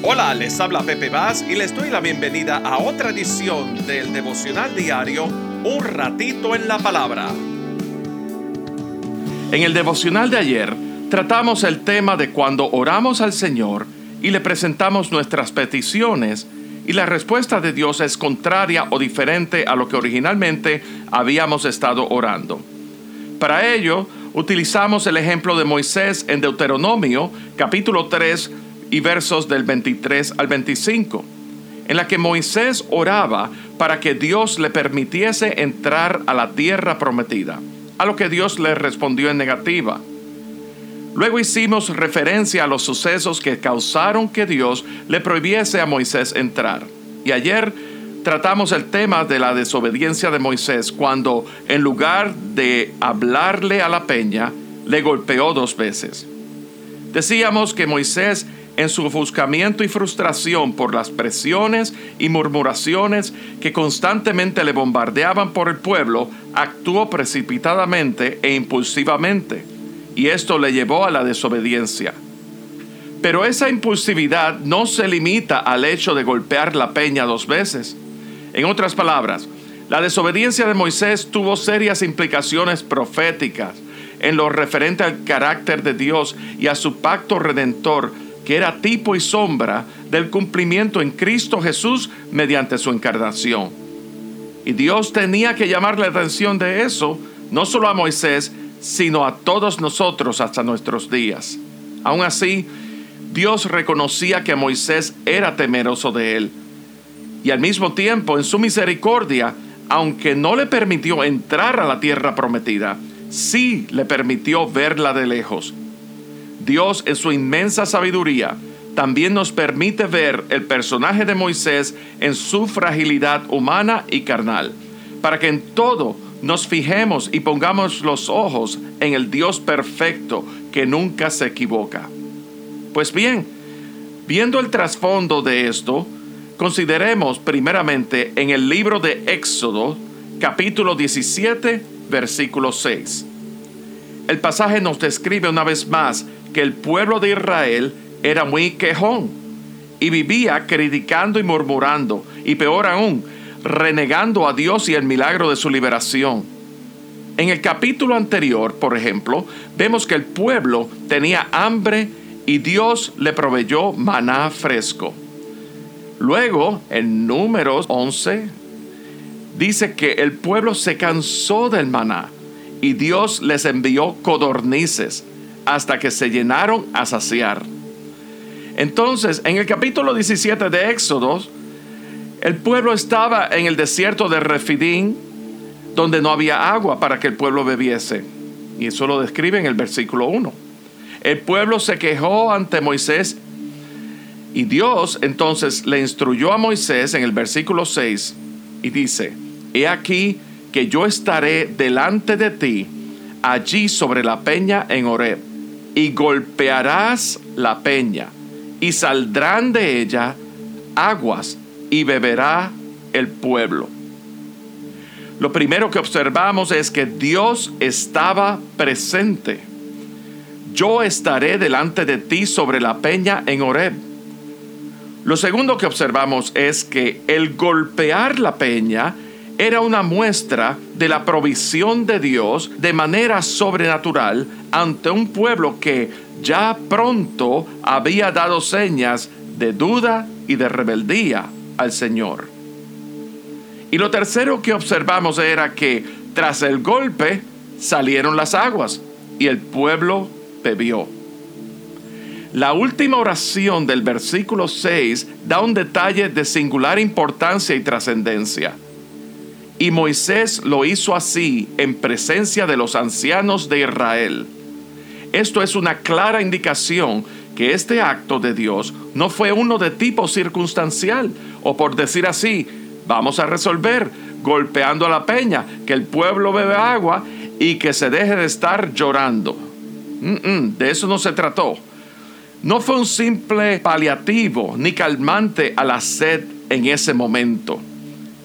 Hola, 0.00 0.32
les 0.32 0.60
habla 0.60 0.82
Pepe 0.84 1.08
Vaz 1.08 1.44
y 1.48 1.56
les 1.56 1.74
doy 1.74 1.90
la 1.90 1.98
bienvenida 1.98 2.58
a 2.58 2.78
otra 2.78 3.10
edición 3.10 3.84
del 3.84 4.12
devocional 4.12 4.72
diario 4.76 5.24
Un 5.24 5.80
ratito 5.82 6.54
en 6.54 6.68
la 6.68 6.78
palabra. 6.78 7.30
En 9.50 9.62
el 9.62 9.74
devocional 9.74 10.30
de 10.30 10.38
ayer 10.38 10.72
tratamos 11.10 11.64
el 11.64 11.80
tema 11.80 12.16
de 12.16 12.30
cuando 12.30 12.70
oramos 12.70 13.20
al 13.20 13.32
Señor 13.32 13.86
y 14.22 14.30
le 14.30 14.40
presentamos 14.40 15.10
nuestras 15.10 15.50
peticiones 15.50 16.46
y 16.86 16.92
la 16.92 17.04
respuesta 17.04 17.60
de 17.60 17.72
Dios 17.72 18.00
es 18.00 18.16
contraria 18.16 18.86
o 18.90 19.00
diferente 19.00 19.64
a 19.66 19.74
lo 19.74 19.88
que 19.88 19.96
originalmente 19.96 20.80
habíamos 21.10 21.64
estado 21.64 22.06
orando. 22.08 22.60
Para 23.40 23.74
ello, 23.74 24.08
utilizamos 24.32 25.08
el 25.08 25.16
ejemplo 25.16 25.58
de 25.58 25.64
Moisés 25.64 26.24
en 26.28 26.40
Deuteronomio 26.40 27.32
capítulo 27.56 28.06
3 28.06 28.67
y 28.90 29.00
versos 29.00 29.48
del 29.48 29.64
23 29.64 30.34
al 30.38 30.46
25, 30.46 31.24
en 31.88 31.96
la 31.96 32.06
que 32.06 32.18
Moisés 32.18 32.84
oraba 32.90 33.50
para 33.78 34.00
que 34.00 34.14
Dios 34.14 34.58
le 34.58 34.70
permitiese 34.70 35.62
entrar 35.62 36.22
a 36.26 36.34
la 36.34 36.50
tierra 36.50 36.98
prometida, 36.98 37.60
a 37.98 38.06
lo 38.06 38.16
que 38.16 38.28
Dios 38.28 38.58
le 38.58 38.74
respondió 38.74 39.30
en 39.30 39.38
negativa. 39.38 40.00
Luego 41.14 41.38
hicimos 41.38 41.88
referencia 41.88 42.64
a 42.64 42.66
los 42.66 42.82
sucesos 42.82 43.40
que 43.40 43.58
causaron 43.58 44.28
que 44.28 44.46
Dios 44.46 44.84
le 45.08 45.20
prohibiese 45.20 45.80
a 45.80 45.86
Moisés 45.86 46.34
entrar. 46.36 46.84
Y 47.24 47.32
ayer 47.32 47.72
tratamos 48.22 48.72
el 48.72 48.84
tema 48.84 49.24
de 49.24 49.38
la 49.38 49.54
desobediencia 49.54 50.30
de 50.30 50.38
Moisés 50.38 50.92
cuando, 50.92 51.44
en 51.66 51.80
lugar 51.80 52.34
de 52.34 52.94
hablarle 53.00 53.82
a 53.82 53.88
la 53.88 54.04
peña, 54.04 54.52
le 54.86 55.02
golpeó 55.02 55.54
dos 55.54 55.76
veces. 55.76 56.26
Decíamos 57.12 57.74
que 57.74 57.86
Moisés 57.86 58.46
en 58.78 58.88
su 58.88 59.04
ofuscamiento 59.04 59.82
y 59.82 59.88
frustración 59.88 60.72
por 60.72 60.94
las 60.94 61.10
presiones 61.10 61.92
y 62.20 62.28
murmuraciones 62.28 63.34
que 63.60 63.72
constantemente 63.72 64.62
le 64.62 64.70
bombardeaban 64.70 65.52
por 65.52 65.68
el 65.68 65.78
pueblo, 65.78 66.30
actuó 66.54 67.10
precipitadamente 67.10 68.38
e 68.40 68.54
impulsivamente, 68.54 69.64
y 70.14 70.28
esto 70.28 70.60
le 70.60 70.72
llevó 70.72 71.04
a 71.04 71.10
la 71.10 71.24
desobediencia. 71.24 72.14
Pero 73.20 73.44
esa 73.44 73.68
impulsividad 73.68 74.60
no 74.60 74.86
se 74.86 75.08
limita 75.08 75.58
al 75.58 75.84
hecho 75.84 76.14
de 76.14 76.22
golpear 76.22 76.76
la 76.76 76.92
peña 76.92 77.24
dos 77.24 77.48
veces. 77.48 77.96
En 78.52 78.64
otras 78.64 78.94
palabras, 78.94 79.48
la 79.90 80.00
desobediencia 80.00 80.68
de 80.68 80.74
Moisés 80.74 81.32
tuvo 81.32 81.56
serias 81.56 82.00
implicaciones 82.02 82.84
proféticas 82.84 83.74
en 84.20 84.36
lo 84.36 84.50
referente 84.50 85.02
al 85.02 85.24
carácter 85.24 85.82
de 85.82 85.94
Dios 85.94 86.36
y 86.60 86.68
a 86.68 86.76
su 86.76 87.00
pacto 87.00 87.40
redentor 87.40 88.12
que 88.48 88.56
era 88.56 88.80
tipo 88.80 89.14
y 89.14 89.20
sombra 89.20 89.84
del 90.10 90.30
cumplimiento 90.30 91.02
en 91.02 91.10
Cristo 91.10 91.60
Jesús 91.60 92.08
mediante 92.32 92.78
su 92.78 92.88
encarnación. 92.88 93.68
Y 94.64 94.72
Dios 94.72 95.12
tenía 95.12 95.54
que 95.54 95.68
llamar 95.68 95.98
la 95.98 96.06
atención 96.06 96.56
de 96.56 96.80
eso, 96.80 97.18
no 97.50 97.66
solo 97.66 97.88
a 97.88 97.92
Moisés, 97.92 98.50
sino 98.80 99.26
a 99.26 99.36
todos 99.36 99.82
nosotros 99.82 100.40
hasta 100.40 100.62
nuestros 100.62 101.10
días. 101.10 101.58
Aún 102.04 102.22
así, 102.22 102.66
Dios 103.34 103.66
reconocía 103.66 104.42
que 104.44 104.56
Moisés 104.56 105.12
era 105.26 105.54
temeroso 105.54 106.10
de 106.10 106.38
él. 106.38 106.50
Y 107.44 107.50
al 107.50 107.60
mismo 107.60 107.92
tiempo, 107.92 108.38
en 108.38 108.44
su 108.44 108.58
misericordia, 108.58 109.52
aunque 109.90 110.34
no 110.34 110.56
le 110.56 110.64
permitió 110.64 111.22
entrar 111.22 111.80
a 111.80 111.86
la 111.86 112.00
tierra 112.00 112.34
prometida, 112.34 112.96
sí 113.28 113.86
le 113.90 114.06
permitió 114.06 114.66
verla 114.66 115.12
de 115.12 115.26
lejos 115.26 115.74
Dios 116.68 117.02
en 117.06 117.16
su 117.16 117.32
inmensa 117.32 117.86
sabiduría 117.86 118.54
también 118.94 119.32
nos 119.32 119.52
permite 119.52 120.04
ver 120.04 120.44
el 120.50 120.64
personaje 120.64 121.24
de 121.24 121.34
Moisés 121.34 121.94
en 122.20 122.34
su 122.34 122.66
fragilidad 122.66 123.42
humana 123.48 124.04
y 124.10 124.20
carnal, 124.20 124.72
para 125.22 125.38
que 125.38 125.48
en 125.48 125.62
todo 125.62 126.14
nos 126.42 126.68
fijemos 126.68 127.30
y 127.32 127.40
pongamos 127.40 128.02
los 128.02 128.28
ojos 128.28 128.78
en 129.00 129.14
el 129.14 129.30
Dios 129.30 129.60
perfecto 129.60 130.44
que 130.70 130.84
nunca 130.84 131.30
se 131.30 131.46
equivoca. 131.46 132.08
Pues 132.92 133.12
bien, 133.12 133.46
viendo 134.26 134.60
el 134.60 134.68
trasfondo 134.68 135.40
de 135.40 135.68
esto, 135.68 136.06
consideremos 136.58 137.38
primeramente 137.38 138.32
en 138.36 138.50
el 138.50 138.68
libro 138.68 139.00
de 139.00 139.22
Éxodo, 139.26 139.96
capítulo 140.38 140.96
17, 140.96 141.82
versículo 142.10 142.72
6. 142.72 143.24
El 144.28 144.40
pasaje 144.40 144.82
nos 144.82 144.98
describe 144.98 145.48
una 145.48 145.64
vez 145.64 145.88
más 145.88 146.26
que 146.52 146.62
el 146.62 146.72
pueblo 146.72 147.20
de 147.20 147.30
Israel 147.30 147.94
era 148.22 148.44
muy 148.44 148.72
quejón 148.72 149.30
y 150.00 150.10
vivía 150.10 150.66
criticando 150.66 151.38
y 151.38 151.42
murmurando, 151.42 152.24
y 152.44 152.54
peor 152.54 152.86
aún, 152.86 153.24
renegando 153.64 154.48
a 154.48 154.52
Dios 154.52 154.88
y 154.88 154.94
el 154.94 155.02
milagro 155.02 155.50
de 155.50 155.56
su 155.56 155.70
liberación. 155.70 156.44
En 157.36 157.48
el 157.50 157.60
capítulo 157.60 158.14
anterior, 158.14 158.74
por 158.74 158.96
ejemplo, 158.96 159.44
vemos 159.76 160.06
que 160.06 160.14
el 160.14 160.24
pueblo 160.24 160.88
tenía 161.08 161.48
hambre 161.52 162.08
y 162.46 162.58
Dios 162.58 163.12
le 163.18 163.32
proveyó 163.32 163.92
maná 163.92 164.50
fresco. 164.50 165.14
Luego, 166.18 166.80
en 166.90 167.26
números 167.26 167.86
11, 167.88 168.48
dice 169.56 169.94
que 169.94 170.14
el 170.14 170.32
pueblo 170.32 170.74
se 170.74 170.96
cansó 170.96 171.68
del 171.70 171.86
maná 171.86 172.28
y 172.80 172.94
Dios 172.94 173.42
les 173.42 173.64
envió 173.64 174.16
codornices 174.22 175.24
hasta 175.68 175.98
que 175.98 176.10
se 176.10 176.30
llenaron 176.30 176.86
a 176.94 177.04
saciar. 177.04 177.62
Entonces, 178.78 179.42
en 179.44 179.58
el 179.58 179.66
capítulo 179.66 180.14
17 180.14 180.70
de 180.70 180.90
Éxodo, 180.90 181.42
el 182.40 182.56
pueblo 182.56 182.94
estaba 182.94 183.48
en 183.48 183.66
el 183.66 183.76
desierto 183.76 184.30
de 184.30 184.40
Refidín, 184.40 185.14
donde 185.94 186.22
no 186.22 186.30
había 186.30 186.72
agua 186.72 186.98
para 186.98 187.20
que 187.20 187.26
el 187.26 187.34
pueblo 187.34 187.66
bebiese. 187.66 188.24
Y 188.80 188.86
eso 188.86 189.06
lo 189.06 189.20
describe 189.20 189.58
en 189.58 189.66
el 189.66 189.74
versículo 189.74 190.28
1. 190.28 190.50
El 191.20 191.40
pueblo 191.40 191.78
se 191.80 191.98
quejó 191.98 192.50
ante 192.50 192.80
Moisés 192.80 193.36
y 194.54 194.64
Dios 194.64 195.18
entonces 195.20 195.84
le 195.84 196.00
instruyó 196.00 196.54
a 196.54 196.56
Moisés 196.56 197.12
en 197.12 197.24
el 197.24 197.32
versículo 197.32 197.84
6 197.84 198.34
y 198.82 198.88
dice, 198.88 199.34
He 199.74 199.86
aquí 199.86 200.38
que 200.72 200.88
yo 200.88 201.04
estaré 201.04 201.66
delante 201.66 202.38
de 202.38 202.50
ti 202.52 202.86
allí 203.42 203.90
sobre 203.90 204.24
la 204.24 204.40
peña 204.40 204.86
en 204.88 205.04
Horeb 205.04 205.47
y 205.98 206.12
golpearás 206.12 207.40
la 207.56 207.80
peña, 207.80 208.28
y 208.80 208.92
saldrán 208.92 209.72
de 209.72 210.00
ella 210.00 210.36
aguas, 210.94 211.58
y 211.90 212.04
beberá 212.04 212.70
el 213.12 213.26
pueblo. 213.26 213.88
Lo 215.40 215.50
primero 215.50 215.90
que 215.90 215.98
observamos 215.98 216.70
es 216.70 216.92
que 216.92 217.04
Dios 217.04 217.72
estaba 217.80 218.60
presente. 218.76 219.58
Yo 220.72 221.02
estaré 221.02 221.58
delante 221.58 222.04
de 222.04 222.18
ti 222.18 222.46
sobre 222.46 222.80
la 222.80 222.98
peña 222.98 223.42
en 223.46 223.62
Horeb. 223.62 223.94
Lo 225.24 225.36
segundo 225.36 225.78
que 225.78 225.86
observamos 225.86 226.52
es 226.54 226.84
que 226.84 227.22
el 227.26 227.56
golpear 227.56 228.38
la 228.38 228.54
peña 228.54 229.16
era 229.58 229.80
una 229.80 230.02
muestra 230.02 230.78
de 230.94 231.08
la 231.08 231.24
provisión 231.24 232.06
de 232.06 232.20
Dios 232.20 232.70
de 232.78 232.92
manera 232.92 233.42
sobrenatural 233.42 234.46
ante 234.70 235.10
un 235.10 235.28
pueblo 235.28 235.80
que 235.80 236.10
ya 236.40 236.78
pronto 236.88 237.66
había 237.82 238.30
dado 238.30 238.60
señas 238.60 239.28
de 239.58 239.72
duda 239.72 240.28
y 240.46 240.54
de 240.54 240.68
rebeldía 240.68 241.46
al 241.76 241.90
Señor. 241.90 242.48
Y 243.90 243.98
lo 243.98 244.10
tercero 244.10 244.62
que 244.62 244.72
observamos 244.72 245.38
era 245.38 245.74
que 245.74 246.04
tras 246.34 246.62
el 246.62 246.80
golpe 246.80 247.42
salieron 247.80 248.36
las 248.36 248.54
aguas 248.54 249.00
y 249.40 249.48
el 249.48 249.58
pueblo 249.58 250.28
bebió. 250.62 251.08
La 252.52 252.74
última 252.74 253.16
oración 253.16 253.86
del 253.86 254.02
versículo 254.02 254.68
6 254.68 255.26
da 255.46 255.60
un 255.60 255.74
detalle 255.74 256.28
de 256.28 256.44
singular 256.44 256.98
importancia 257.00 257.74
y 257.74 257.80
trascendencia. 257.80 258.74
Y 259.78 259.90
Moisés 259.90 260.64
lo 260.64 260.84
hizo 260.84 261.14
así 261.14 261.68
en 261.78 261.94
presencia 261.94 262.66
de 262.66 262.76
los 262.76 262.96
ancianos 262.96 263.68
de 263.68 263.80
Israel. 263.80 264.46
Esto 265.32 265.62
es 265.62 265.76
una 265.76 265.98
clara 265.98 266.42
indicación 266.42 267.24
que 267.54 267.72
este 267.72 268.00
acto 268.00 268.40
de 268.40 268.54
Dios 268.54 268.94
no 269.14 269.30
fue 269.30 269.52
uno 269.52 269.78
de 269.78 269.90
tipo 269.90 270.26
circunstancial, 270.26 271.30
o 271.62 271.76
por 271.76 271.96
decir 271.96 272.26
así, 272.26 272.66
vamos 273.06 273.38
a 273.38 273.46
resolver 273.46 274.10
golpeando 274.42 275.06
a 275.06 275.08
la 275.08 275.26
peña, 275.26 275.64
que 275.86 275.92
el 275.92 276.04
pueblo 276.04 276.52
bebe 276.52 276.74
agua 276.74 277.24
y 277.58 277.76
que 277.76 277.92
se 277.92 278.10
deje 278.10 278.36
de 278.36 278.44
estar 278.44 278.94
llorando. 278.94 279.56
de 280.20 280.90
eso 280.90 281.06
no 281.06 281.18
se 281.18 281.32
trató. 281.32 281.76
No 282.62 282.80
fue 282.80 282.98
un 282.98 283.06
simple 283.06 283.78
paliativo 283.78 284.74
ni 284.76 284.92
calmante 284.92 285.74
a 285.76 285.84
la 285.84 286.00
sed 286.00 286.44
en 286.70 286.86
ese 286.86 287.14
momento. 287.14 287.80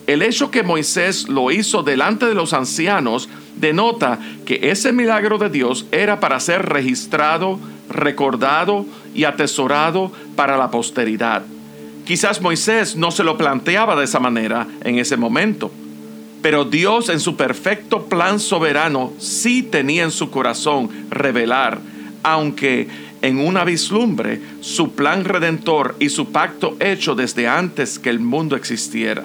El 0.06 0.22
hecho 0.22 0.52
que 0.52 0.64
Moisés 0.64 1.30
lo 1.30 1.50
hizo 1.52 1.82
delante 1.82 2.26
de 2.26 2.34
los 2.34 2.54
ancianos 2.54 3.30
denota 3.56 4.20
que 4.46 4.60
ese 4.72 4.92
milagro 4.92 5.38
de 5.38 5.50
Dios 5.50 5.86
era 5.92 6.20
para 6.20 6.40
ser 6.42 6.68
registrado, 6.68 7.60
recordado 7.90 8.86
y 9.16 9.24
atesorado 9.24 10.12
para 10.36 10.58
la 10.58 10.72
posteridad. 10.72 11.44
Quizás 12.06 12.42
Moisés 12.42 12.98
no 12.98 13.12
se 13.12 13.24
lo 13.24 13.38
planteaba 13.38 13.96
de 13.96 14.04
esa 14.04 14.20
manera 14.20 14.68
en 14.84 15.00
ese 15.00 15.16
momento, 15.16 15.72
pero 16.42 16.66
Dios 16.66 17.08
en 17.08 17.22
su 17.22 17.38
perfecto 17.38 18.08
plan 18.08 18.42
soberano 18.42 19.14
sí 19.20 19.64
tenía 19.64 20.04
en 20.04 20.12
su 20.12 20.30
corazón 20.30 20.90
revelar, 21.10 21.80
aunque 22.24 22.90
en 23.22 23.40
una 23.40 23.64
vislumbre, 23.64 24.42
su 24.60 24.92
plan 24.92 25.24
redentor 25.24 25.96
y 26.00 26.10
su 26.10 26.34
pacto 26.34 26.76
hecho 26.82 27.16
desde 27.16 27.48
antes 27.48 28.00
que 28.00 28.10
el 28.10 28.20
mundo 28.20 28.58
existiera. 28.58 29.24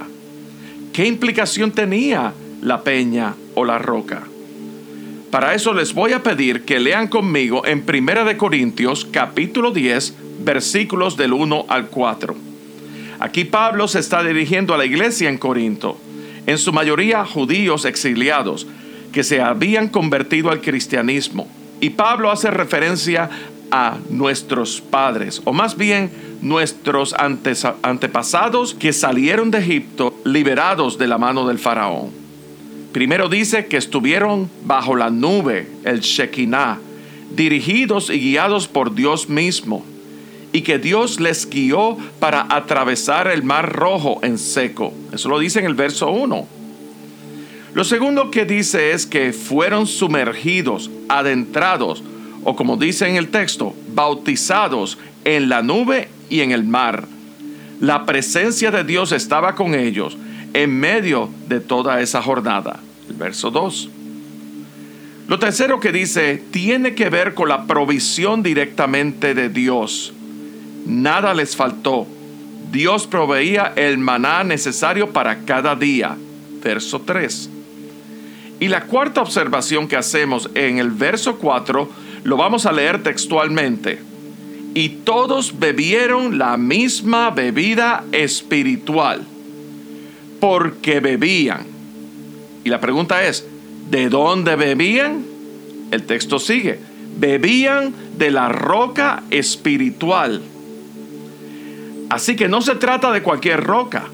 ¿Qué 0.99 1.07
implicación 1.07 1.71
tenía 1.71 2.33
la 2.61 2.83
peña 2.83 3.37
o 3.55 3.65
la 3.65 3.79
roca? 3.79 4.25
Para 5.31 5.55
eso 5.55 5.73
les 5.73 5.95
voy 5.95 6.13
a 6.13 6.25
pedir 6.25 6.65
que 6.65 6.81
lean 6.81 7.07
conmigo 7.07 7.65
en 7.65 7.85
1 7.89 8.37
Corintios 8.37 9.05
capítulo 9.05 9.71
10 9.71 10.15
versículos 10.41 11.17
del 11.17 11.35
1 11.35 11.67
al 11.69 11.87
4. 11.87 12.35
Aquí 13.21 13.45
Pablo 13.45 13.87
se 13.87 14.01
está 14.01 14.25
dirigiendo 14.25 14.75
a 14.75 14.77
la 14.77 14.87
iglesia 14.87 15.29
en 15.29 15.39
Corinto, 15.39 15.97
en 16.49 16.59
su 16.59 16.73
mayoría 16.73 17.25
judíos 17.25 17.85
exiliados 17.85 18.67
que 19.13 19.23
se 19.23 19.41
habían 19.41 19.91
convertido 19.91 20.51
al 20.51 20.61
cristianismo. 20.61 21.47
Y 21.81 21.91
Pablo 21.91 22.29
hace 22.29 22.51
referencia 22.51 23.31
a 23.71 23.99
nuestros 24.11 24.81
padres, 24.81 25.43
o 25.45 25.53
más 25.53 25.77
bien 25.77 26.11
nuestros 26.41 27.15
antepasados 27.83 28.75
que 28.75 28.93
salieron 28.93 29.51
de 29.51 29.59
Egipto 29.59 30.15
liberados 30.25 30.99
de 30.99 31.09
la 31.09 31.19
mano 31.19 31.47
del 31.47 31.59
faraón. 31.59 32.11
Primero 32.93 33.29
dice 33.29 33.67
que 33.67 33.77
estuvieron 33.77 34.51
bajo 34.65 34.97
la 34.97 35.11
nube, 35.11 35.69
el 35.85 36.01
Shekinah, 36.01 36.79
dirigidos 37.35 38.11
y 38.11 38.19
guiados 38.19 38.69
por 38.69 38.95
Dios 38.95 39.29
mismo, 39.29 39.85
y 40.53 40.63
que 40.63 40.79
Dios 40.79 41.21
les 41.21 41.49
guió 41.49 41.99
para 42.19 42.47
atravesar 42.49 43.29
el 43.29 43.43
mar 43.43 43.73
rojo 43.73 44.21
en 44.23 44.39
seco. 44.39 44.95
Eso 45.13 45.29
lo 45.29 45.39
dice 45.39 45.59
en 45.59 45.67
el 45.67 45.75
verso 45.75 46.11
1. 46.11 46.47
Lo 47.75 47.85
segundo 47.85 48.31
que 48.31 48.47
dice 48.47 48.93
es 48.93 49.07
que 49.07 49.33
fueron 49.35 49.87
sumergidos, 49.87 50.91
adentrados, 51.09 52.03
o 52.49 52.57
como 52.57 52.79
dice 52.79 53.07
en 53.07 53.17
el 53.17 53.29
texto, 53.29 53.75
bautizados 53.93 54.97
en 55.27 55.51
la 55.51 55.61
nube 55.61 56.09
y 56.31 56.41
en 56.41 56.51
el 56.51 56.65
mar. 56.65 57.07
La 57.79 58.07
presencia 58.07 58.71
de 58.71 58.85
Dios 58.85 59.13
estaba 59.13 59.55
con 59.55 59.75
ellos 59.75 60.17
en 60.55 60.81
medio 60.81 61.29
de 61.47 61.61
toda 61.61 62.01
esa 62.01 62.23
jornada. 62.23 62.81
El 63.07 63.17
verso 63.17 63.51
2. 63.51 63.91
Lo 65.29 65.39
tercero 65.39 65.79
que 65.79 65.93
dice 65.93 66.43
tiene 66.51 66.95
que 66.95 67.11
ver 67.11 67.35
con 67.35 67.51
la 67.51 67.67
provisión 67.67 68.43
directamente 68.43 69.35
de 69.35 69.51
Dios. 69.51 70.15
Nada 70.87 71.35
les 71.35 71.55
faltó. 71.55 72.07
Dios 72.73 73.07
proveía 73.07 73.75
el 73.77 73.99
maná 73.99 74.43
necesario 74.43 75.11
para 75.11 75.41
cada 75.41 75.77
día. 75.77 76.17
Verso 76.65 77.03
3. 77.03 77.51
Y 78.61 78.69
la 78.69 78.85
cuarta 78.85 79.21
observación 79.21 79.87
que 79.87 79.97
hacemos 79.97 80.49
en 80.55 80.79
el 80.79 80.91
verso 80.93 81.37
4 81.37 82.08
lo 82.25 82.37
vamos 82.37 82.67
a 82.67 82.73
leer 82.73 83.03
textualmente. 83.03 84.01
Y 84.75 84.89
todos 85.05 85.59
bebieron 85.59 86.39
la 86.39 86.57
misma 86.57 87.31
bebida 87.31 88.05
espiritual, 88.13 89.23
porque 90.41 91.01
bebían. 91.01 91.67
Y 92.65 92.69
la 92.69 92.81
pregunta 92.81 93.27
es, 93.27 93.47
¿de 93.91 94.09
dónde 94.09 94.57
bebían? 94.57 95.25
El 95.91 96.03
texto 96.05 96.39
sigue, 96.39 96.79
bebían 97.19 97.95
de 98.19 98.31
la 98.31 98.49
roca 98.49 99.23
espiritual. 99.31 100.43
Así 102.11 102.37
que 102.37 102.49
no 102.49 102.63
se 102.63 102.75
trata 102.75 103.11
de 103.13 103.23
cualquier 103.23 103.63
roca. 103.63 104.05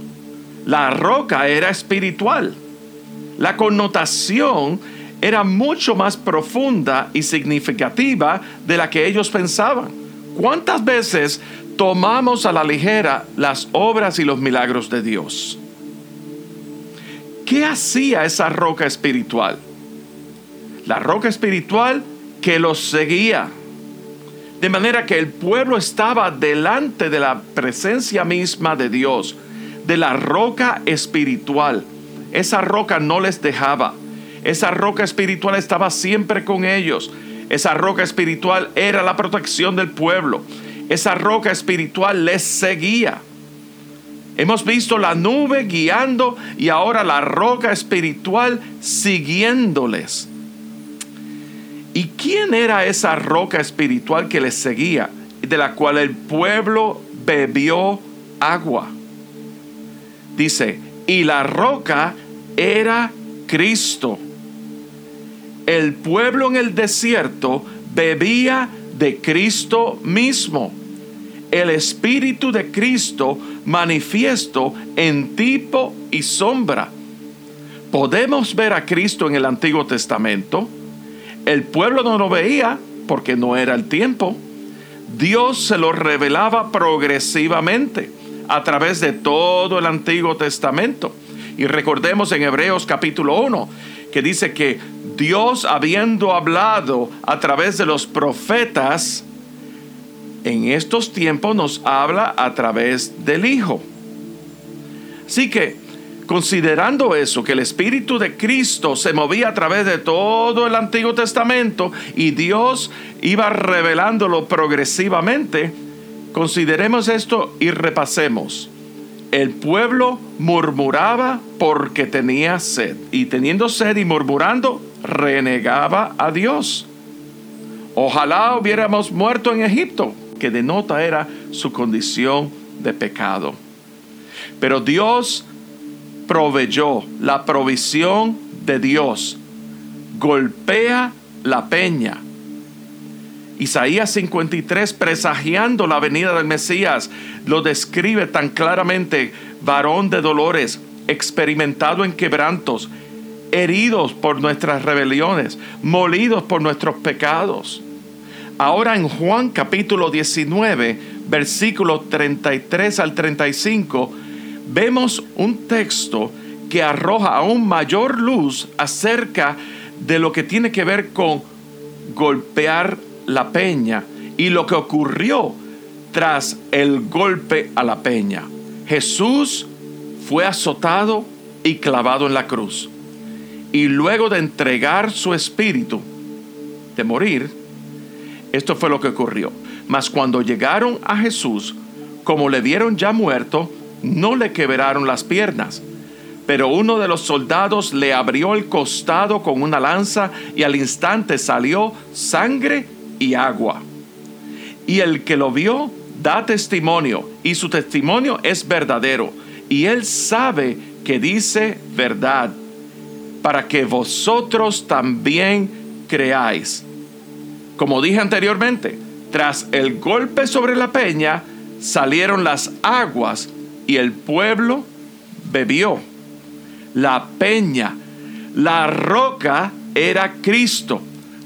La 0.66 0.90
roca 0.90 1.48
era 1.48 1.68
espiritual. 1.68 2.54
La 3.38 3.56
connotación 3.56 4.80
era 5.20 5.44
mucho 5.44 5.94
más 5.94 6.16
profunda 6.16 7.10
y 7.12 7.22
significativa 7.22 8.40
de 8.66 8.76
la 8.76 8.90
que 8.90 9.06
ellos 9.06 9.30
pensaban. 9.30 9.88
¿Cuántas 10.36 10.84
veces 10.84 11.40
tomamos 11.76 12.46
a 12.46 12.52
la 12.52 12.64
ligera 12.64 13.24
las 13.36 13.68
obras 13.72 14.18
y 14.18 14.24
los 14.24 14.38
milagros 14.38 14.90
de 14.90 15.02
Dios? 15.02 15.58
¿Qué 17.46 17.64
hacía 17.64 18.24
esa 18.24 18.48
roca 18.48 18.86
espiritual? 18.86 19.58
La 20.86 20.98
roca 20.98 21.28
espiritual 21.28 22.02
que 22.40 22.58
los 22.58 22.80
seguía. 22.80 23.48
De 24.60 24.68
manera 24.68 25.04
que 25.06 25.18
el 25.18 25.28
pueblo 25.28 25.76
estaba 25.76 26.30
delante 26.30 27.10
de 27.10 27.20
la 27.20 27.40
presencia 27.54 28.24
misma 28.24 28.76
de 28.76 28.88
Dios, 28.88 29.36
de 29.86 29.96
la 29.96 30.14
roca 30.14 30.80
espiritual. 30.86 31.84
Esa 32.32 32.60
roca 32.60 32.98
no 32.98 33.20
les 33.20 33.42
dejaba. 33.42 33.94
Esa 34.44 34.70
roca 34.70 35.02
espiritual 35.02 35.56
estaba 35.56 35.90
siempre 35.90 36.44
con 36.44 36.66
ellos. 36.66 37.10
Esa 37.48 37.74
roca 37.74 38.02
espiritual 38.02 38.68
era 38.74 39.02
la 39.02 39.16
protección 39.16 39.74
del 39.74 39.90
pueblo. 39.90 40.42
Esa 40.90 41.14
roca 41.14 41.50
espiritual 41.50 42.26
les 42.26 42.42
seguía. 42.42 43.18
Hemos 44.36 44.64
visto 44.64 44.98
la 44.98 45.14
nube 45.14 45.64
guiando 45.64 46.36
y 46.58 46.68
ahora 46.68 47.04
la 47.04 47.22
roca 47.22 47.72
espiritual 47.72 48.60
siguiéndoles. 48.80 50.28
¿Y 51.94 52.08
quién 52.08 52.52
era 52.52 52.84
esa 52.84 53.14
roca 53.14 53.60
espiritual 53.60 54.28
que 54.28 54.40
les 54.40 54.54
seguía, 54.54 55.08
de 55.40 55.56
la 55.56 55.72
cual 55.72 55.98
el 55.98 56.10
pueblo 56.10 57.00
bebió 57.24 58.00
agua? 58.40 58.88
Dice, 60.36 60.80
y 61.06 61.22
la 61.22 61.44
roca 61.44 62.14
era 62.56 63.12
Cristo 63.46 64.18
el 65.66 65.94
pueblo 65.94 66.48
en 66.48 66.56
el 66.56 66.74
desierto 66.74 67.64
bebía 67.94 68.68
de 68.98 69.18
Cristo 69.18 69.98
mismo. 70.02 70.72
El 71.50 71.70
Espíritu 71.70 72.50
de 72.52 72.70
Cristo 72.70 73.38
manifiesto 73.64 74.74
en 74.96 75.36
tipo 75.36 75.94
y 76.10 76.22
sombra. 76.22 76.88
Podemos 77.90 78.54
ver 78.56 78.72
a 78.72 78.84
Cristo 78.84 79.28
en 79.28 79.36
el 79.36 79.44
Antiguo 79.44 79.86
Testamento. 79.86 80.68
El 81.46 81.62
pueblo 81.62 82.02
no 82.02 82.18
lo 82.18 82.28
veía 82.28 82.78
porque 83.06 83.36
no 83.36 83.56
era 83.56 83.74
el 83.74 83.84
tiempo. 83.84 84.36
Dios 85.16 85.64
se 85.64 85.78
lo 85.78 85.92
revelaba 85.92 86.72
progresivamente 86.72 88.10
a 88.48 88.64
través 88.64 89.00
de 89.00 89.12
todo 89.12 89.78
el 89.78 89.86
Antiguo 89.86 90.36
Testamento. 90.36 91.14
Y 91.56 91.66
recordemos 91.66 92.32
en 92.32 92.42
Hebreos 92.42 92.84
capítulo 92.84 93.40
1 93.40 93.68
que 94.12 94.22
dice 94.22 94.52
que 94.52 94.78
Dios 95.16 95.64
habiendo 95.64 96.32
hablado 96.32 97.10
a 97.22 97.40
través 97.40 97.78
de 97.78 97.86
los 97.86 98.06
profetas, 98.06 99.24
en 100.44 100.64
estos 100.64 101.12
tiempos 101.12 101.56
nos 101.56 101.80
habla 101.84 102.34
a 102.36 102.54
través 102.54 103.24
del 103.24 103.46
Hijo. 103.46 103.82
Así 105.26 105.48
que, 105.48 105.76
considerando 106.26 107.14
eso, 107.14 107.44
que 107.44 107.52
el 107.52 107.60
Espíritu 107.60 108.18
de 108.18 108.36
Cristo 108.36 108.96
se 108.96 109.12
movía 109.12 109.48
a 109.48 109.54
través 109.54 109.86
de 109.86 109.98
todo 109.98 110.66
el 110.66 110.74
Antiguo 110.74 111.14
Testamento 111.14 111.92
y 112.14 112.32
Dios 112.32 112.90
iba 113.22 113.48
revelándolo 113.50 114.46
progresivamente, 114.46 115.72
consideremos 116.32 117.08
esto 117.08 117.56
y 117.60 117.70
repasemos 117.70 118.68
el 119.34 119.50
pueblo 119.50 120.20
murmuraba 120.38 121.40
porque 121.58 122.06
tenía 122.06 122.60
sed, 122.60 122.96
y 123.10 123.24
teniendo 123.24 123.68
sed 123.68 123.96
y 123.96 124.04
murmurando, 124.04 124.80
renegaba 125.04 126.14
a 126.18 126.32
Dios. 126.32 126.86
Ojalá 127.94 128.56
hubiéramos 128.56 129.12
muerto 129.12 129.52
en 129.52 129.62
Egipto, 129.62 130.12
que 130.40 130.50
denota 130.50 131.04
era 131.04 131.28
su 131.52 131.72
condición 131.72 132.50
de 132.80 132.92
pecado. 132.92 133.54
Pero 134.58 134.80
Dios 134.80 135.44
proveyó 136.26 137.04
la 137.20 137.44
provisión 137.44 138.36
de 138.66 138.80
Dios. 138.80 139.38
Golpea 140.18 141.12
la 141.44 141.68
peña 141.68 142.18
Isaías 143.58 144.10
53, 144.10 144.92
presagiando 144.94 145.86
la 145.86 146.00
venida 146.00 146.34
del 146.34 146.46
Mesías, 146.46 147.10
lo 147.46 147.62
describe 147.62 148.26
tan 148.26 148.48
claramente, 148.48 149.32
varón 149.62 150.10
de 150.10 150.20
dolores, 150.20 150.80
experimentado 151.06 152.04
en 152.04 152.12
quebrantos, 152.12 152.88
heridos 153.54 154.12
por 154.12 154.40
nuestras 154.40 154.82
rebeliones, 154.82 155.58
molidos 155.80 156.42
por 156.42 156.60
nuestros 156.60 156.96
pecados. 156.96 157.80
Ahora 158.58 158.96
en 158.96 159.08
Juan 159.08 159.50
capítulo 159.50 160.10
19, 160.10 160.98
versículos 161.28 162.10
33 162.10 162.98
al 162.98 163.14
35, 163.14 164.12
vemos 164.66 165.22
un 165.36 165.68
texto 165.68 166.32
que 166.68 166.82
arroja 166.82 167.36
aún 167.36 167.68
mayor 167.68 168.18
luz 168.18 168.66
acerca 168.76 169.56
de 170.00 170.18
lo 170.18 170.32
que 170.32 170.42
tiene 170.42 170.72
que 170.72 170.82
ver 170.82 171.10
con 171.10 171.40
golpear 172.12 172.98
la 173.26 173.50
peña 173.50 174.02
y 174.36 174.50
lo 174.50 174.66
que 174.66 174.74
ocurrió 174.74 175.54
tras 176.10 176.58
el 176.72 177.08
golpe 177.08 177.70
a 177.76 177.84
la 177.84 178.02
peña. 178.02 178.42
Jesús 178.88 179.68
fue 180.28 180.44
azotado 180.44 181.24
y 181.62 181.76
clavado 181.76 182.26
en 182.26 182.34
la 182.34 182.48
cruz. 182.48 182.90
Y 183.74 183.88
luego 183.88 184.28
de 184.28 184.38
entregar 184.38 185.10
su 185.10 185.34
espíritu, 185.34 186.00
de 186.94 187.02
morir, 187.02 187.50
esto 188.52 188.76
fue 188.76 188.88
lo 188.88 189.00
que 189.00 189.08
ocurrió. 189.08 189.50
Mas 189.88 190.08
cuando 190.08 190.42
llegaron 190.42 191.00
a 191.02 191.16
Jesús, 191.16 191.74
como 192.22 192.48
le 192.48 192.60
vieron 192.60 192.96
ya 192.96 193.10
muerto, 193.10 193.68
no 194.00 194.36
le 194.36 194.52
quebraron 194.52 195.08
las 195.08 195.24
piernas. 195.24 195.82
Pero 196.46 196.68
uno 196.68 197.00
de 197.00 197.08
los 197.08 197.22
soldados 197.22 197.92
le 197.92 198.14
abrió 198.14 198.54
el 198.54 198.66
costado 198.66 199.42
con 199.42 199.60
una 199.60 199.80
lanza 199.80 200.30
y 200.54 200.62
al 200.62 200.76
instante 200.76 201.36
salió 201.36 201.92
sangre 202.12 202.86
y 203.18 203.34
agua. 203.34 203.82
Y 204.86 205.00
el 205.00 205.24
que 205.24 205.36
lo 205.36 205.50
vio 205.50 205.90
da 206.22 206.46
testimonio 206.46 207.28
y 207.42 207.56
su 207.56 207.68
testimonio 207.68 208.38
es 208.44 208.68
verdadero. 208.68 209.32
Y 209.68 209.86
él 209.86 210.04
sabe 210.04 210.78
que 211.04 211.18
dice 211.18 211.76
verdad 211.96 212.52
para 213.44 213.68
que 213.68 213.84
vosotros 213.84 214.86
también 214.88 215.68
creáis. 216.08 216.82
Como 217.76 218.00
dije 218.00 218.18
anteriormente, 218.18 218.98
tras 219.30 219.66
el 219.70 220.00
golpe 220.00 220.46
sobre 220.46 220.74
la 220.74 220.92
peña 220.92 221.42
salieron 221.78 222.42
las 222.42 222.70
aguas 222.82 223.50
y 223.86 223.96
el 223.96 224.12
pueblo 224.12 224.86
bebió. 225.52 226.00
La 226.94 227.26
peña, 227.38 227.94
la 228.54 228.86
roca 228.86 229.72
era 229.94 230.36
Cristo. 230.40 231.02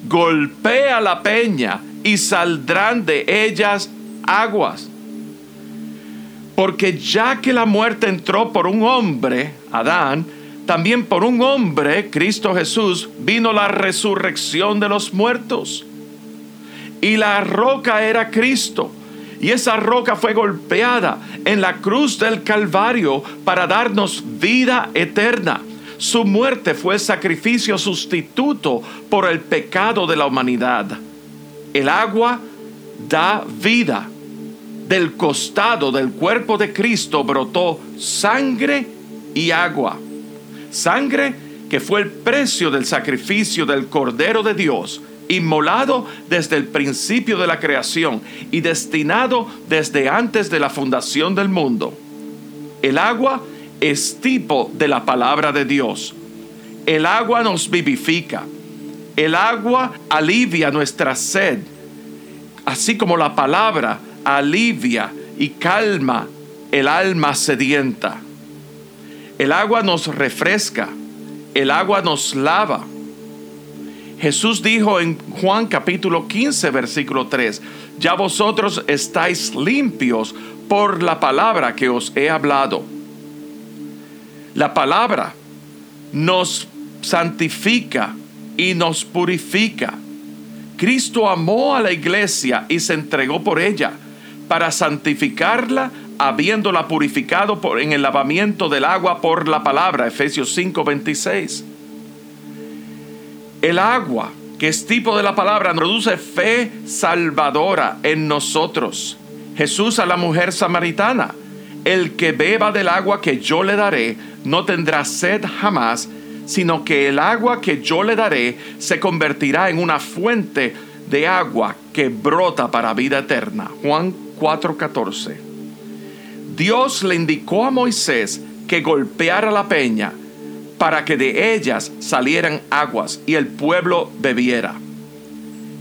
Golpea 0.09 1.01
la 1.01 1.21
peña 1.21 1.81
y 2.05 2.17
saldrán 2.17 3.07
de 3.07 3.25
ellas 3.27 3.91
aguas. 4.23 4.89
Porque 6.55 6.97
ya 6.97 7.41
que 7.41 7.53
la 7.53 7.67
muerte 7.67 8.09
entró 8.09 8.53
por 8.53 8.69
un 8.69 8.85
hombre, 8.85 9.53
Adán, 9.73 10.38
también 10.69 11.07
por 11.07 11.25
un 11.25 11.41
hombre, 11.41 12.11
Cristo 12.11 12.55
Jesús, 12.55 13.09
vino 13.21 13.55
la 13.55 13.69
resurrección 13.69 14.79
de 14.81 14.91
los 14.91 15.15
muertos. 15.15 15.87
Y 17.01 17.17
la 17.17 17.41
roca 17.41 18.05
era 18.05 18.31
Cristo. 18.31 18.93
Y 19.41 19.49
esa 19.49 19.77
roca 19.77 20.15
fue 20.15 20.35
golpeada 20.35 21.21
en 21.47 21.63
la 21.63 21.79
cruz 21.79 22.19
del 22.19 22.43
Calvario 22.43 23.23
para 23.47 23.67
darnos 23.67 24.23
vida 24.39 24.91
eterna. 24.93 25.63
Su 25.97 26.27
muerte 26.27 26.75
fue 26.75 26.99
sacrificio 26.99 27.79
sustituto 27.79 28.83
por 29.09 29.27
el 29.27 29.41
pecado 29.41 30.07
de 30.07 30.17
la 30.17 30.27
humanidad. 30.27 30.99
El 31.73 31.89
agua 31.89 32.41
da 33.09 33.43
vida. 33.63 34.07
Del 34.87 35.15
costado 35.15 35.91
del 35.93 36.11
cuerpo 36.11 36.59
de 36.59 36.75
Cristo 36.75 37.25
brotó 37.25 37.81
sangre 37.97 38.87
y 39.35 39.51
agua. 39.51 39.99
Sangre 40.79 41.35
que 41.69 41.81
fue 41.81 42.01
el 42.01 42.11
precio 42.11 42.71
del 42.71 42.87
sacrificio 42.87 43.67
del 43.67 43.89
Cordero 43.89 44.43
de 44.43 44.55
Dios 44.55 45.03
inmolado 45.29 46.07
desde 46.29 46.57
el 46.57 46.67
principio 46.69 47.39
de 47.39 47.47
la 47.47 47.61
creación 47.61 48.23
y 48.51 48.61
destinado 48.61 49.47
desde 49.69 50.09
antes 50.09 50.51
de 50.51 50.59
la 50.59 50.71
fundación 50.71 51.35
del 51.35 51.49
mundo. 51.49 51.97
El 52.83 52.99
agua 52.99 53.43
es 53.81 54.21
tipo 54.21 54.71
de 54.75 54.89
la 54.89 55.05
palabra 55.05 55.53
de 55.53 55.65
Dios. 55.65 56.15
El 56.87 57.07
agua 57.07 57.43
nos 57.43 57.69
vivifica. 57.69 58.45
El 59.17 59.35
agua 59.35 59.93
alivia 60.09 60.71
nuestra 60.71 61.15
sed, 61.15 61.59
así 62.65 62.97
como 62.97 63.17
la 63.17 63.35
palabra 63.35 63.99
alivia 64.25 65.13
y 65.39 65.51
calma 65.51 66.27
el 66.71 66.87
alma 66.87 67.35
sedienta. 67.35 68.21
El 69.39 69.53
agua 69.53 69.83
nos 69.83 70.07
refresca, 70.09 70.89
el 71.55 71.71
agua 71.71 72.03
nos 72.03 72.35
lava, 72.35 72.85
Jesús 74.21 74.63
dijo 74.63 74.99
en 74.99 75.17
Juan 75.41 75.67
capítulo 75.67 76.27
15, 76.27 76.71
versículo 76.71 77.29
3, 77.29 77.63
ya 78.01 78.15
vosotros 78.15 78.83
estáis 78.89 79.55
limpios 79.55 80.35
por 80.69 81.03
la 81.03 81.21
palabra 81.21 81.77
que 81.77 81.89
os 81.89 82.13
he 82.17 82.29
hablado. 82.29 82.83
La 84.55 84.75
palabra 84.75 85.35
nos 86.13 86.67
santifica 87.01 88.17
y 88.57 88.75
nos 88.75 89.05
purifica. 89.05 89.95
Cristo 90.77 91.29
amó 91.29 91.77
a 91.77 91.81
la 91.81 91.93
iglesia 91.93 92.67
y 92.69 92.81
se 92.81 92.95
entregó 92.95 93.45
por 93.45 93.61
ella 93.61 93.93
para 94.49 94.73
santificarla 94.73 95.93
habiéndola 96.19 96.89
purificado 96.89 97.61
por, 97.61 97.81
en 97.81 97.93
el 97.93 98.03
lavamiento 98.03 98.69
del 98.69 98.85
agua 98.85 99.21
por 99.21 99.49
la 99.49 99.63
palabra. 99.63 100.07
Efesios 100.07 100.53
5, 100.55 100.85
26. 100.85 101.65
El 103.63 103.79
agua, 103.79 104.31
que 104.59 104.69
es 104.69 104.87
tipo 104.87 105.17
de 105.17 105.23
la 105.23 105.35
palabra, 105.35 105.73
produce 105.75 106.17
fe 106.17 106.71
salvadora 106.87 107.99
en 108.03 108.29
nosotros. 108.29 109.17
Jesús 109.57 109.99
a 109.99 110.07
la 110.07 110.17
mujer 110.17 110.53
samaritana, 110.53 111.35
el 111.85 112.17
que 112.17 112.33
beba 112.33 112.71
del 112.73 112.89
agua 112.89 113.21
que 113.21 113.39
yo 113.39 113.63
le 113.63 113.77
daré, 113.77 114.17
no 114.45 114.65
tendrá 114.65 115.05
sed 115.05 115.45
jamás, 115.61 116.09
sino 116.47 116.85
que 116.85 117.09
el 117.09 117.19
agua 117.19 117.61
que 117.61 117.83
yo 117.83 118.03
le 118.03 118.17
daré 118.17 118.59
se 118.79 119.01
convertirá 119.01 119.71
en 119.71 119.79
una 119.79 119.99
fuente 119.99 120.75
de 121.09 121.27
agua 121.27 121.77
que 121.93 122.09
brota 122.09 122.71
para 122.71 122.95
vida 122.95 123.19
eterna. 123.19 123.71
Juan 123.83 124.15
4:14. 124.39 125.48
Dios 126.59 127.05
le 127.05 127.15
indicó 127.15 127.65
a 127.65 127.71
Moisés 127.71 128.41
que 128.67 128.81
golpeara 128.81 129.53
la 129.53 129.69
peña 129.69 130.13
para 130.77 131.05
que 131.05 131.17
de 131.17 131.55
ellas 131.55 131.93
salieran 132.01 132.61
aguas 132.69 133.21
y 133.27 133.35
el 133.35 133.47
pueblo 133.47 134.11
bebiera. 134.19 134.75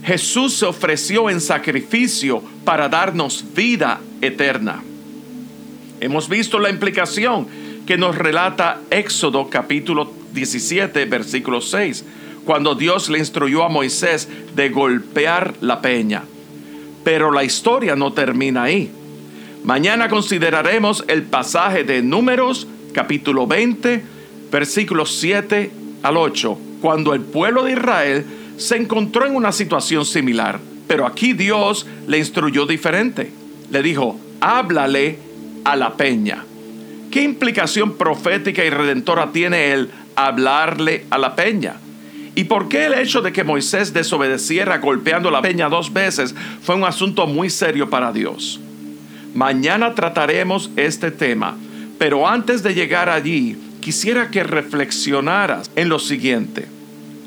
Jesús 0.04 0.54
se 0.54 0.68
ofreció 0.68 1.32
en 1.32 1.42
sacrificio 1.42 2.44
para 2.64 2.88
darnos 2.90 3.44
vida 3.56 4.00
eterna. 4.22 4.84
Hemos 6.00 6.30
visto 6.30 6.60
la 6.60 6.70
implicación 6.70 7.48
que 7.88 7.98
nos 7.98 8.16
relata 8.16 8.80
Éxodo 8.92 9.50
capítulo 9.50 10.14
17, 10.34 11.06
versículo 11.06 11.60
6, 11.60 12.06
cuando 12.46 12.76
Dios 12.76 13.10
le 13.10 13.18
instruyó 13.18 13.64
a 13.64 13.70
Moisés 13.70 14.30
de 14.56 14.70
golpear 14.70 15.56
la 15.60 15.82
peña. 15.82 16.24
Pero 17.04 17.32
la 17.32 17.44
historia 17.44 17.96
no 17.96 18.14
termina 18.14 18.64
ahí. 18.64 18.92
Mañana 19.68 20.08
consideraremos 20.08 21.04
el 21.10 21.24
pasaje 21.24 21.84
de 21.84 22.02
Números 22.02 22.70
capítulo 22.94 23.48
20, 23.48 24.02
versículos 24.50 25.18
7 25.18 25.72
al 26.04 26.16
8, 26.16 26.58
cuando 26.82 27.14
el 27.14 27.20
pueblo 27.20 27.66
de 27.66 27.74
Israel 27.74 28.26
se 28.56 28.78
encontró 28.78 29.26
en 29.26 29.36
una 29.36 29.52
situación 29.52 30.06
similar. 30.06 30.62
Pero 30.88 31.06
aquí 31.06 31.34
Dios 31.34 31.86
le 32.08 32.18
instruyó 32.18 32.66
diferente. 32.66 33.30
Le 33.70 33.84
dijo, 33.84 34.18
háblale 34.40 35.20
a 35.66 35.76
la 35.76 35.98
peña. 35.98 36.46
¿Qué 37.12 37.24
implicación 37.24 37.98
profética 37.98 38.64
y 38.64 38.70
redentora 38.70 39.34
tiene 39.34 39.74
el 39.74 39.90
hablarle 40.16 41.08
a 41.10 41.18
la 41.18 41.36
peña? 41.36 41.76
¿Y 42.36 42.46
por 42.46 42.70
qué 42.70 42.86
el 42.86 42.94
hecho 42.94 43.22
de 43.22 43.34
que 43.34 43.44
Moisés 43.44 43.92
desobedeciera 43.92 44.78
golpeando 44.78 45.30
la 45.30 45.42
peña 45.42 45.68
dos 45.68 45.92
veces 45.92 46.34
fue 46.62 46.76
un 46.76 46.86
asunto 46.86 47.28
muy 47.28 47.50
serio 47.50 47.90
para 47.90 48.14
Dios? 48.14 48.62
Mañana 49.38 49.94
trataremos 49.94 50.72
este 50.78 51.12
tema, 51.12 51.56
pero 52.00 52.28
antes 52.28 52.64
de 52.64 52.74
llegar 52.74 53.08
allí, 53.08 53.56
quisiera 53.82 54.32
que 54.32 54.44
reflexionaras 54.44 55.70
en 55.76 55.90
lo 55.90 56.00
siguiente. 56.00 56.66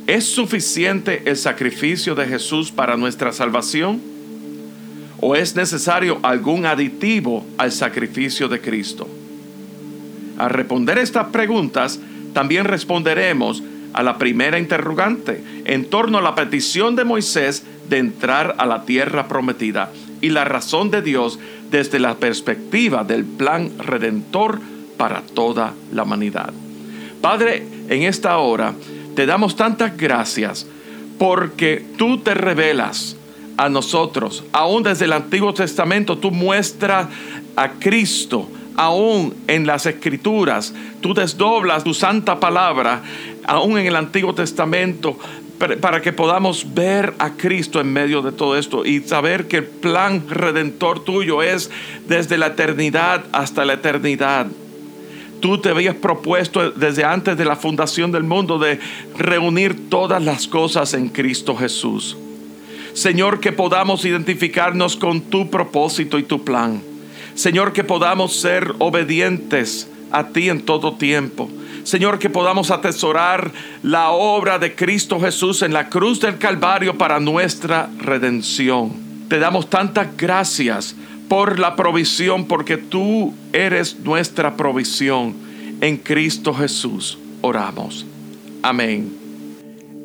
¿Es 0.08 0.24
suficiente 0.24 1.22
el 1.26 1.36
sacrificio 1.36 2.16
de 2.16 2.26
Jesús 2.26 2.72
para 2.72 2.96
nuestra 2.96 3.30
salvación? 3.30 4.00
¿O 5.20 5.36
es 5.36 5.54
necesario 5.54 6.18
algún 6.24 6.66
aditivo 6.66 7.46
al 7.58 7.70
sacrificio 7.70 8.48
de 8.48 8.60
Cristo? 8.60 9.06
Al 10.36 10.50
responder 10.50 10.98
estas 10.98 11.28
preguntas, 11.28 12.00
también 12.32 12.64
responderemos 12.64 13.62
a 13.92 14.02
la 14.02 14.18
primera 14.18 14.58
interrogante 14.58 15.44
en 15.64 15.84
torno 15.84 16.18
a 16.18 16.22
la 16.22 16.34
petición 16.34 16.96
de 16.96 17.04
Moisés 17.04 17.62
de 17.88 17.98
entrar 17.98 18.56
a 18.58 18.66
la 18.66 18.84
tierra 18.84 19.28
prometida 19.28 19.92
y 20.20 20.30
la 20.30 20.44
razón 20.44 20.90
de 20.90 21.02
Dios 21.02 21.38
desde 21.70 21.98
la 21.98 22.16
perspectiva 22.16 23.04
del 23.04 23.24
plan 23.24 23.70
redentor 23.78 24.60
para 24.96 25.22
toda 25.22 25.72
la 25.92 26.02
humanidad. 26.02 26.52
Padre, 27.20 27.66
en 27.88 28.02
esta 28.02 28.38
hora 28.38 28.74
te 29.14 29.26
damos 29.26 29.56
tantas 29.56 29.96
gracias 29.96 30.66
porque 31.18 31.84
tú 31.96 32.18
te 32.18 32.34
revelas 32.34 33.16
a 33.56 33.68
nosotros, 33.68 34.44
aún 34.52 34.82
desde 34.82 35.04
el 35.04 35.12
Antiguo 35.12 35.52
Testamento, 35.52 36.16
tú 36.16 36.30
muestras 36.30 37.08
a 37.56 37.72
Cristo 37.72 38.48
aún 38.76 39.34
en 39.46 39.66
las 39.66 39.84
escrituras. 39.84 40.72
Tú 41.02 41.12
desdoblas 41.12 41.84
tu 41.84 41.92
santa 41.92 42.40
palabra, 42.40 43.02
aún 43.44 43.78
en 43.78 43.86
el 43.86 43.96
Antiguo 43.96 44.34
Testamento, 44.34 45.18
para 45.80 46.00
que 46.00 46.12
podamos 46.12 46.74
ver 46.74 47.12
a 47.18 47.34
Cristo 47.34 47.80
en 47.80 47.92
medio 47.92 48.22
de 48.22 48.32
todo 48.32 48.56
esto 48.56 48.86
y 48.86 49.00
saber 49.00 49.46
que 49.46 49.58
el 49.58 49.64
plan 49.64 50.24
redentor 50.26 51.04
tuyo 51.04 51.42
es 51.42 51.70
desde 52.08 52.38
la 52.38 52.48
eternidad 52.48 53.24
hasta 53.32 53.66
la 53.66 53.74
eternidad. 53.74 54.46
Tú 55.40 55.58
te 55.58 55.68
habías 55.68 55.96
propuesto 55.96 56.70
desde 56.70 57.04
antes 57.04 57.36
de 57.36 57.44
la 57.44 57.56
fundación 57.56 58.10
del 58.10 58.24
mundo 58.24 58.58
de 58.58 58.80
reunir 59.18 59.90
todas 59.90 60.22
las 60.22 60.46
cosas 60.46 60.94
en 60.94 61.08
Cristo 61.08 61.54
Jesús. 61.54 62.16
Señor, 62.94 63.40
que 63.40 63.52
podamos 63.52 64.04
identificarnos 64.06 64.96
con 64.96 65.20
tu 65.20 65.50
propósito 65.50 66.18
y 66.18 66.22
tu 66.22 66.42
plan. 66.42 66.80
Señor, 67.34 67.74
que 67.74 67.84
podamos 67.84 68.34
ser 68.36 68.74
obedientes 68.78 69.90
a 70.10 70.28
ti 70.28 70.48
en 70.48 70.62
todo 70.62 70.94
tiempo. 70.94 71.50
Señor, 71.84 72.18
que 72.18 72.30
podamos 72.30 72.70
atesorar 72.70 73.50
la 73.82 74.10
obra 74.10 74.58
de 74.58 74.74
Cristo 74.74 75.20
Jesús 75.20 75.62
en 75.62 75.72
la 75.72 75.88
cruz 75.88 76.20
del 76.20 76.38
Calvario 76.38 76.96
para 76.98 77.20
nuestra 77.20 77.88
redención. 77.98 78.92
Te 79.28 79.38
damos 79.38 79.70
tantas 79.70 80.08
gracias 80.16 80.94
por 81.28 81.58
la 81.58 81.76
provisión, 81.76 82.46
porque 82.46 82.76
tú 82.76 83.32
eres 83.52 84.00
nuestra 84.00 84.56
provisión. 84.56 85.34
En 85.80 85.96
Cristo 85.96 86.52
Jesús 86.52 87.18
oramos. 87.40 88.04
Amén. 88.62 89.19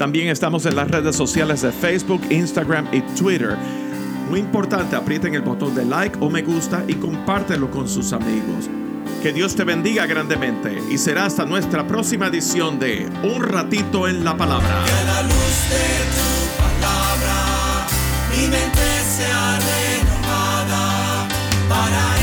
También 0.00 0.28
estamos 0.28 0.64
en 0.64 0.76
las 0.76 0.90
redes 0.90 1.14
sociales 1.14 1.60
de 1.60 1.72
Facebook, 1.72 2.22
Instagram 2.30 2.88
y 2.90 3.02
Twitter. 3.20 3.54
Muy 4.30 4.40
importante, 4.40 4.96
aprieten 4.96 5.34
el 5.34 5.42
botón 5.42 5.74
de 5.74 5.84
like 5.84 6.16
o 6.20 6.30
me 6.30 6.40
gusta 6.40 6.82
y 6.88 6.94
compártelo 6.94 7.70
con 7.70 7.86
sus 7.86 8.14
amigos. 8.14 8.70
Que 9.22 9.30
Dios 9.30 9.54
te 9.54 9.64
bendiga 9.64 10.06
grandemente 10.06 10.80
y 10.90 10.96
será 10.96 11.26
hasta 11.26 11.44
nuestra 11.44 11.86
próxima 11.86 12.28
edición 12.28 12.78
de 12.78 13.10
Un 13.24 13.42
ratito 13.42 14.08
en 14.08 14.24
la 14.24 14.34
palabra. 14.38 14.84
Que 14.86 15.04
la 15.04 15.20
luz 15.20 15.68
de 15.68 15.84
tu 16.16 16.62
palabra 16.62 17.86
mi 18.30 18.44
mente 18.44 18.80
sea 19.04 19.58
renovada 19.58 21.28
para 21.68 22.20